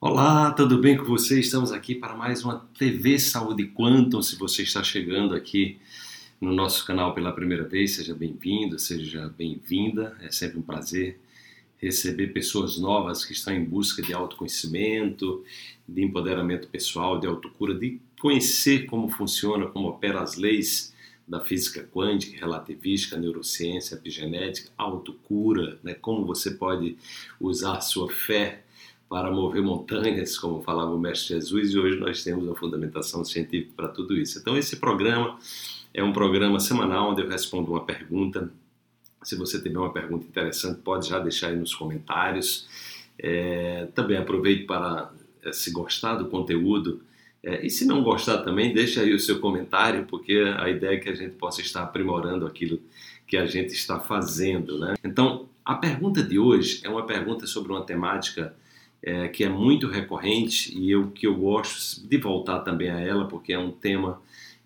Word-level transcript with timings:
Olá, 0.00 0.52
tudo 0.52 0.78
bem 0.78 0.96
com 0.96 1.04
você? 1.04 1.40
Estamos 1.40 1.72
aqui 1.72 1.94
para 1.94 2.14
mais 2.14 2.44
uma 2.44 2.60
TV 2.78 3.18
Saúde 3.18 3.66
Quantum. 3.66 4.22
Se 4.22 4.36
você 4.36 4.62
está 4.62 4.84
chegando 4.84 5.34
aqui 5.34 5.78
no 6.40 6.52
nosso 6.52 6.86
canal 6.86 7.14
pela 7.14 7.32
primeira 7.32 7.64
vez, 7.64 7.96
seja 7.96 8.14
bem-vindo, 8.14 8.78
seja 8.78 9.32
bem-vinda. 9.36 10.16
É 10.20 10.30
sempre 10.30 10.58
um 10.58 10.62
prazer 10.62 11.18
receber 11.78 12.28
pessoas 12.28 12.78
novas 12.78 13.24
que 13.24 13.32
estão 13.32 13.52
em 13.52 13.64
busca 13.64 14.00
de 14.00 14.12
autoconhecimento, 14.12 15.44
de 15.88 16.02
empoderamento 16.02 16.68
pessoal, 16.68 17.18
de 17.18 17.26
autocura, 17.26 17.74
de 17.74 18.00
conhecer 18.20 18.86
como 18.86 19.08
funciona, 19.08 19.66
como 19.66 19.88
opera 19.88 20.20
as 20.20 20.36
leis 20.36 20.94
da 21.26 21.40
física 21.40 21.82
quântica, 21.82 22.38
relativística, 22.38 23.16
neurociência, 23.16 23.96
epigenética, 23.96 24.70
autocura, 24.78 25.78
né? 25.82 25.94
como 25.94 26.24
você 26.24 26.52
pode 26.52 26.96
usar 27.38 27.80
sua 27.82 28.10
fé 28.10 28.62
para 29.08 29.30
mover 29.30 29.62
montanhas, 29.62 30.38
como 30.38 30.62
falava 30.62 30.92
o 30.92 30.98
Mestre 30.98 31.34
Jesus, 31.34 31.72
e 31.72 31.78
hoje 31.78 31.98
nós 31.98 32.22
temos 32.22 32.48
a 32.48 32.54
fundamentação 32.54 33.24
científica 33.24 33.72
para 33.74 33.88
tudo 33.88 34.14
isso. 34.16 34.38
Então, 34.38 34.56
esse 34.56 34.76
programa 34.76 35.38
é 35.94 36.04
um 36.04 36.12
programa 36.12 36.60
semanal 36.60 37.10
onde 37.10 37.22
eu 37.22 37.28
respondo 37.28 37.72
uma 37.72 37.84
pergunta. 37.84 38.50
Se 39.22 39.34
você 39.34 39.60
tiver 39.60 39.78
uma 39.78 39.92
pergunta 39.92 40.26
interessante, 40.26 40.80
pode 40.80 41.08
já 41.08 41.18
deixar 41.18 41.48
aí 41.48 41.56
nos 41.56 41.74
comentários. 41.74 42.68
É, 43.18 43.88
também 43.94 44.18
aproveite 44.18 44.64
para, 44.64 45.10
é, 45.42 45.52
se 45.52 45.70
gostar 45.70 46.16
do 46.16 46.26
conteúdo, 46.26 47.00
é, 47.42 47.64
e 47.64 47.70
se 47.70 47.86
não 47.86 48.02
gostar 48.02 48.38
também, 48.38 48.74
deixa 48.74 49.00
aí 49.00 49.14
o 49.14 49.18
seu 49.18 49.40
comentário, 49.40 50.04
porque 50.06 50.34
a 50.58 50.68
ideia 50.68 50.96
é 50.96 50.98
que 50.98 51.08
a 51.08 51.14
gente 51.14 51.34
possa 51.36 51.60
estar 51.60 51.82
aprimorando 51.82 52.46
aquilo 52.46 52.80
que 53.26 53.36
a 53.36 53.46
gente 53.46 53.72
está 53.72 54.00
fazendo. 54.00 54.78
Né? 54.78 54.94
Então, 55.04 55.48
a 55.64 55.74
pergunta 55.74 56.22
de 56.22 56.38
hoje 56.38 56.80
é 56.84 56.88
uma 56.88 57.06
pergunta 57.06 57.46
sobre 57.46 57.72
uma 57.72 57.84
temática 57.84 58.54
é, 59.02 59.28
que 59.28 59.44
é 59.44 59.48
muito 59.48 59.86
recorrente 59.86 60.76
e 60.76 60.90
eu 60.90 61.10
que 61.10 61.26
eu 61.26 61.34
gosto 61.34 62.06
de 62.06 62.18
voltar 62.18 62.60
também 62.60 62.90
a 62.90 63.00
ela 63.00 63.26
porque 63.26 63.52
é 63.52 63.58
um 63.58 63.70
tema 63.70 64.20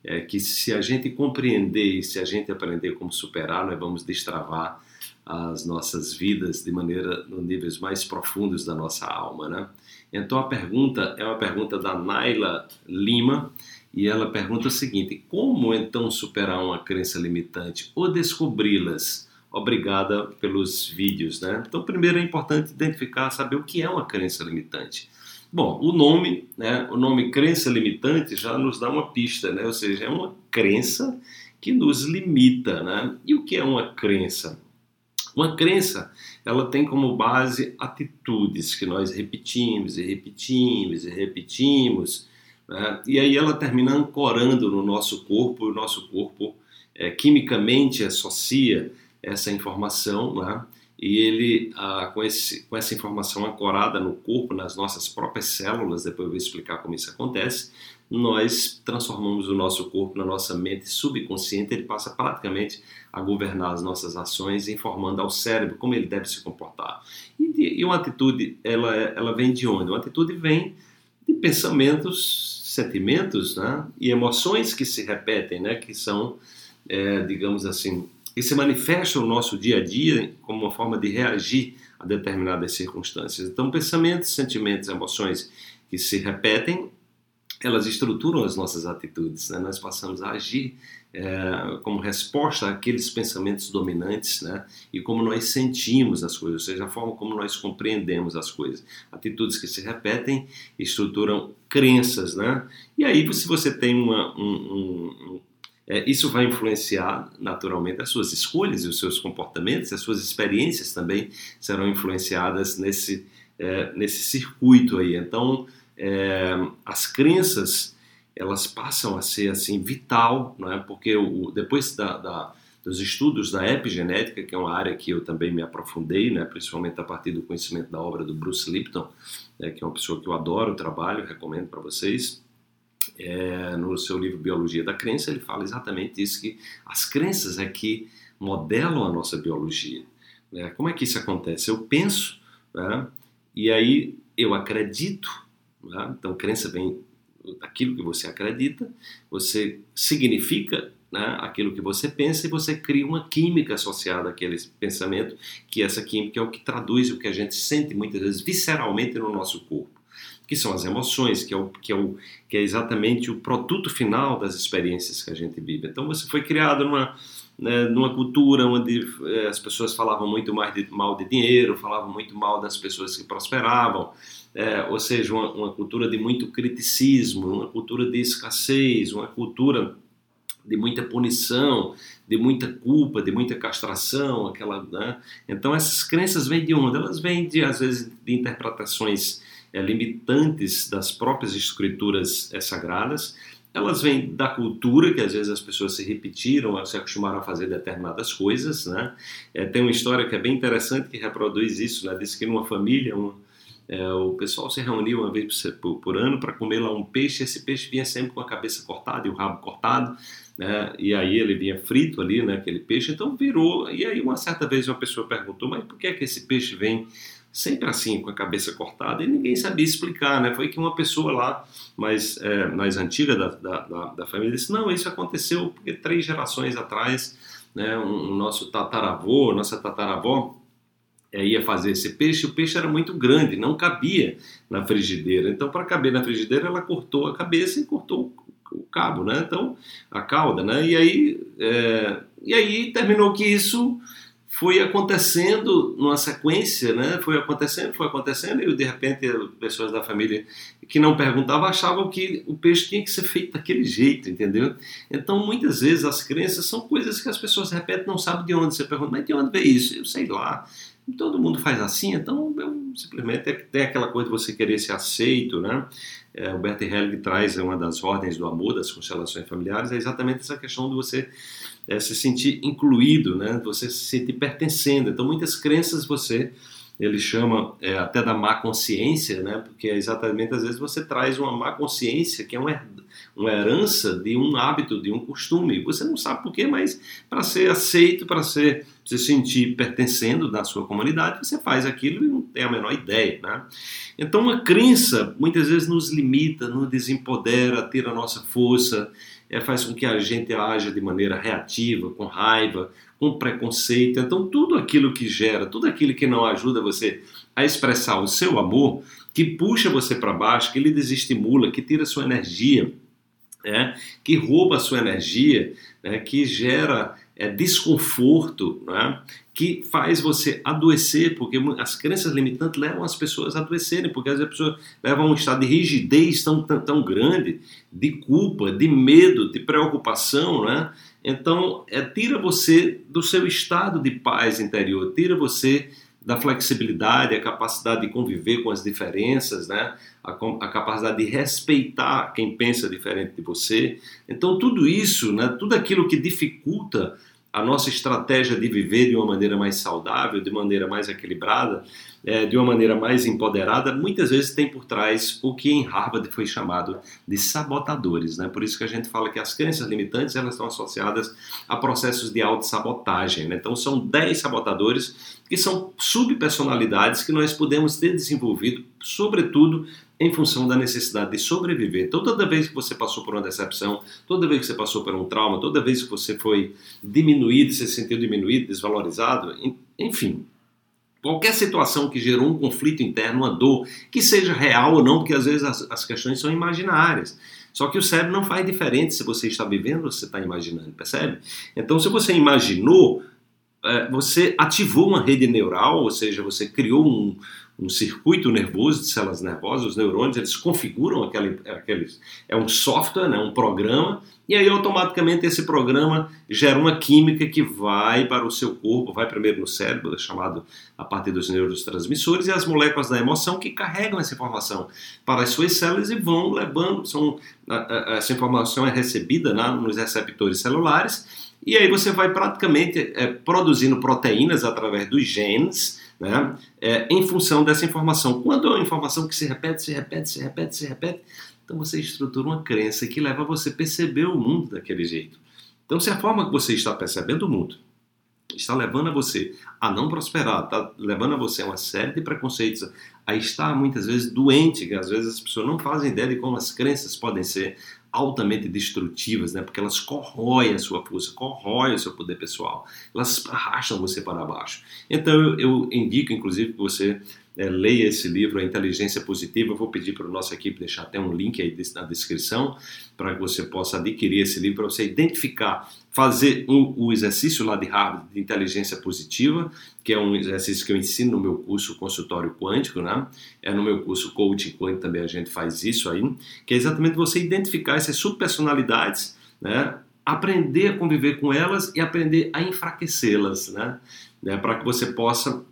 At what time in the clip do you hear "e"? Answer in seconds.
1.99-2.03, 13.95-14.09, 33.27-33.35, 39.97-40.03, 41.05-41.11, 43.07-43.19, 51.03-51.19, 67.41-67.81, 67.81-67.85, 74.01-74.11, 78.37-78.43, 94.93-95.01, 102.99-103.05, 108.83-108.89, 143.55-143.71, 152.47-152.51, 209.27-209.31, 210.99-211.15, 213.91-214.05, 219.23-219.27, 237.81-237.85, 240.87-240.97, 242.43-242.55, 248.63-248.77, 292.25-292.29, 404.49-404.55, 412.47-412.53, 416.11-416.17, 421.65-421.77, 481.95-482.01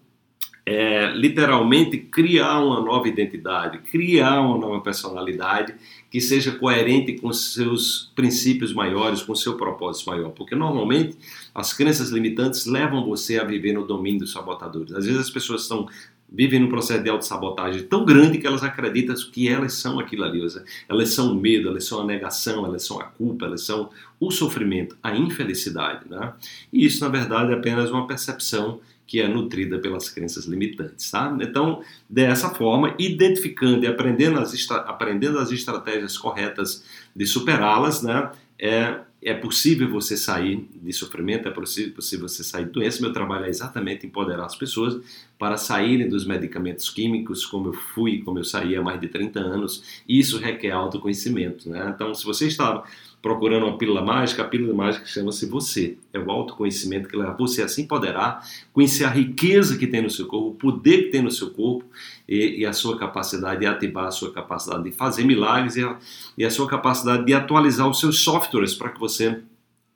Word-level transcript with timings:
é, 0.64 1.12
literalmente 1.12 1.98
criar 1.98 2.60
uma 2.60 2.80
nova 2.80 3.08
identidade, 3.08 3.78
criar 3.78 4.40
uma 4.40 4.58
nova 4.58 4.80
personalidade 4.80 5.74
que 6.10 6.20
seja 6.20 6.52
coerente 6.52 7.14
com 7.14 7.32
seus 7.32 8.12
princípios 8.14 8.72
maiores, 8.72 9.22
com 9.22 9.34
seu 9.34 9.56
propósito 9.56 10.10
maior. 10.10 10.30
Porque 10.30 10.54
normalmente 10.54 11.16
as 11.54 11.72
crenças 11.72 12.10
limitantes 12.10 12.66
levam 12.66 13.04
você 13.04 13.38
a 13.38 13.44
viver 13.44 13.72
no 13.72 13.86
domínio 13.86 14.20
dos 14.20 14.32
sabotadores. 14.32 14.92
Às 14.92 15.06
vezes 15.06 15.20
as 15.20 15.30
pessoas 15.30 15.62
estão 15.62 15.88
vivem 16.32 16.60
num 16.60 16.68
processo 16.68 17.02
de 17.02 17.10
autossabotagem 17.10 17.82
tão 17.82 18.04
grande 18.04 18.38
que 18.38 18.46
elas 18.46 18.62
acreditam 18.62 19.16
que 19.32 19.48
elas 19.48 19.74
são 19.74 19.98
aquilo 19.98 20.24
ali. 20.24 20.40
Elas 20.88 21.12
são 21.12 21.32
o 21.32 21.34
medo, 21.34 21.68
elas 21.68 21.84
são 21.84 22.00
a 22.00 22.04
negação, 22.04 22.64
elas 22.64 22.84
são 22.84 23.00
a 23.00 23.04
culpa, 23.04 23.46
elas 23.46 23.62
são 23.62 23.90
o 24.18 24.30
sofrimento, 24.30 24.96
a 25.02 25.14
infelicidade. 25.16 26.08
Né? 26.08 26.32
E 26.72 26.86
isso, 26.86 27.02
na 27.02 27.10
verdade, 27.10 27.52
é 27.52 27.56
apenas 27.56 27.90
uma 27.90 28.06
percepção 28.06 28.80
que 29.10 29.20
é 29.20 29.26
nutrida 29.26 29.80
pelas 29.80 30.08
crenças 30.08 30.44
limitantes. 30.44 31.10
Tá? 31.10 31.36
Então, 31.40 31.82
dessa 32.08 32.50
forma, 32.50 32.94
identificando 32.96 33.84
e 33.84 33.88
aprendendo 33.88 34.38
as, 34.38 34.70
aprendendo 34.70 35.40
as 35.40 35.50
estratégias 35.50 36.16
corretas 36.16 36.84
de 37.14 37.26
superá-las, 37.26 38.02
né, 38.02 38.30
é, 38.56 39.00
é 39.20 39.34
possível 39.34 39.90
você 39.90 40.16
sair 40.16 40.64
de 40.80 40.92
sofrimento, 40.92 41.48
é 41.48 41.50
possível, 41.50 41.92
possível 41.92 42.28
você 42.28 42.44
sair 42.44 42.66
de 42.66 42.70
doença. 42.70 43.02
Meu 43.02 43.12
trabalho 43.12 43.46
é 43.46 43.48
exatamente 43.48 44.06
empoderar 44.06 44.44
as 44.44 44.54
pessoas 44.54 45.02
para 45.36 45.56
saírem 45.56 46.08
dos 46.08 46.24
medicamentos 46.24 46.88
químicos, 46.88 47.44
como 47.44 47.70
eu 47.70 47.72
fui, 47.72 48.22
como 48.22 48.38
eu 48.38 48.44
saí 48.44 48.76
há 48.76 48.82
mais 48.82 49.00
de 49.00 49.08
30 49.08 49.40
anos. 49.40 50.02
Isso 50.08 50.38
requer 50.38 50.70
autoconhecimento. 50.70 51.68
Né? 51.68 51.92
Então, 51.92 52.14
se 52.14 52.24
você 52.24 52.46
está 52.46 52.84
procurando 53.22 53.66
uma 53.66 53.76
pílula 53.76 54.02
mágica, 54.02 54.42
a 54.42 54.44
pílula 54.46 54.74
mágica 54.74 55.04
chama-se 55.04 55.46
você. 55.46 55.98
É 56.12 56.18
o 56.18 56.30
autoconhecimento 56.30 57.08
que 57.08 57.16
leva 57.16 57.36
você 57.36 57.62
a 57.62 57.68
se 57.68 57.82
empoderar, 57.82 58.46
conhecer 58.72 59.04
a 59.04 59.10
riqueza 59.10 59.76
que 59.76 59.86
tem 59.86 60.02
no 60.02 60.10
seu 60.10 60.26
corpo, 60.26 60.48
o 60.48 60.54
poder 60.54 61.04
que 61.04 61.10
tem 61.10 61.22
no 61.22 61.30
seu 61.30 61.50
corpo 61.50 61.84
e, 62.28 62.60
e 62.60 62.66
a 62.66 62.72
sua 62.72 62.98
capacidade 62.98 63.60
de 63.60 63.66
ativar 63.66 64.06
a 64.06 64.10
sua 64.10 64.32
capacidade 64.32 64.84
de 64.84 64.92
fazer 64.92 65.24
milagres 65.24 65.76
e 65.76 65.84
a, 65.84 65.98
e 66.36 66.44
a 66.44 66.50
sua 66.50 66.66
capacidade 66.66 67.24
de 67.24 67.34
atualizar 67.34 67.88
os 67.88 68.00
seus 68.00 68.20
softwares 68.20 68.74
para 68.74 68.90
que 68.90 68.98
você 68.98 69.40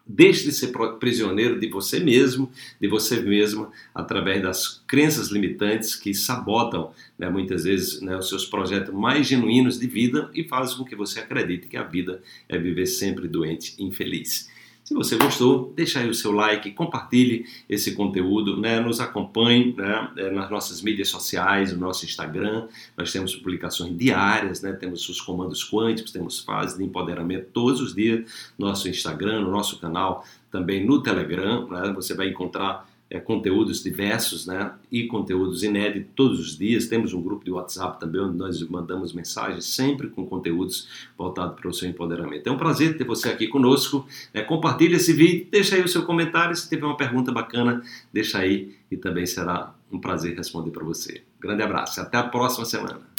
Deixe 0.06 0.44
de 0.44 0.52
ser 0.52 0.70
prisioneiro 1.00 1.58
de 1.58 1.66
você 1.68 1.98
mesmo, 1.98 2.52
de 2.78 2.86
você 2.86 3.20
mesma, 3.20 3.72
através 3.94 4.42
das 4.42 4.82
crenças 4.86 5.28
limitantes 5.28 5.96
que 5.96 6.12
sabotam 6.12 6.92
né, 7.18 7.30
muitas 7.30 7.64
vezes 7.64 8.02
né, 8.02 8.16
os 8.16 8.28
seus 8.28 8.44
projetos 8.44 8.92
mais 8.92 9.26
genuínos 9.26 9.78
de 9.78 9.86
vida 9.86 10.30
e 10.34 10.44
fazem 10.44 10.76
com 10.76 10.84
que 10.84 10.94
você 10.94 11.20
acredite 11.20 11.68
que 11.68 11.76
a 11.76 11.84
vida 11.84 12.22
é 12.48 12.58
viver 12.58 12.86
sempre 12.86 13.26
doente 13.26 13.74
e 13.78 13.84
infeliz. 13.84 14.50
Se 14.84 14.92
você 14.92 15.16
gostou, 15.16 15.72
deixa 15.74 16.00
aí 16.00 16.10
o 16.10 16.14
seu 16.14 16.30
like, 16.30 16.70
compartilhe 16.72 17.46
esse 17.66 17.94
conteúdo, 17.94 18.60
né? 18.60 18.78
nos 18.80 19.00
acompanhe 19.00 19.74
né? 19.74 20.10
É, 20.18 20.30
nas 20.30 20.50
nossas 20.50 20.82
mídias 20.82 21.08
sociais, 21.08 21.72
no 21.72 21.78
nosso 21.78 22.04
Instagram. 22.04 22.68
Nós 22.94 23.10
temos 23.10 23.34
publicações 23.34 23.96
diárias, 23.96 24.60
né? 24.60 24.74
temos 24.74 25.08
os 25.08 25.22
comandos 25.22 25.66
quânticos, 25.66 26.12
temos 26.12 26.38
fases 26.40 26.76
de 26.76 26.84
empoderamento 26.84 27.46
todos 27.50 27.80
os 27.80 27.94
dias 27.94 28.52
no 28.58 28.66
nosso 28.66 28.86
Instagram, 28.86 29.40
no 29.40 29.50
nosso 29.50 29.80
canal, 29.80 30.22
também 30.50 30.84
no 30.84 31.02
Telegram. 31.02 31.66
Né? 31.66 31.90
Você 31.94 32.12
vai 32.12 32.28
encontrar 32.28 32.86
é, 33.14 33.20
conteúdos 33.20 33.80
diversos 33.80 34.44
né, 34.44 34.72
e 34.90 35.06
conteúdos 35.06 35.62
inéditos 35.62 36.10
todos 36.16 36.40
os 36.40 36.58
dias. 36.58 36.88
Temos 36.88 37.14
um 37.14 37.22
grupo 37.22 37.44
de 37.44 37.50
WhatsApp 37.52 38.00
também 38.00 38.20
onde 38.20 38.36
nós 38.36 38.60
mandamos 38.68 39.12
mensagens 39.12 39.66
sempre 39.66 40.08
com 40.08 40.26
conteúdos 40.26 40.88
voltados 41.16 41.54
para 41.54 41.70
o 41.70 41.72
seu 41.72 41.88
empoderamento. 41.88 42.48
É 42.48 42.50
um 42.50 42.56
prazer 42.56 42.98
ter 42.98 43.04
você 43.04 43.28
aqui 43.28 43.46
conosco. 43.46 44.04
É, 44.32 44.42
compartilhe 44.42 44.96
esse 44.96 45.12
vídeo, 45.12 45.46
deixa 45.48 45.76
aí 45.76 45.82
o 45.82 45.88
seu 45.88 46.02
comentário. 46.02 46.56
Se 46.56 46.68
tiver 46.68 46.86
uma 46.86 46.96
pergunta 46.96 47.30
bacana, 47.30 47.82
deixa 48.12 48.38
aí 48.38 48.74
e 48.90 48.96
também 48.96 49.26
será 49.26 49.72
um 49.92 50.00
prazer 50.00 50.36
responder 50.36 50.72
para 50.72 50.82
você. 50.82 51.22
Grande 51.38 51.62
abraço, 51.62 52.00
até 52.00 52.18
a 52.18 52.24
próxima 52.24 52.64
semana. 52.64 53.13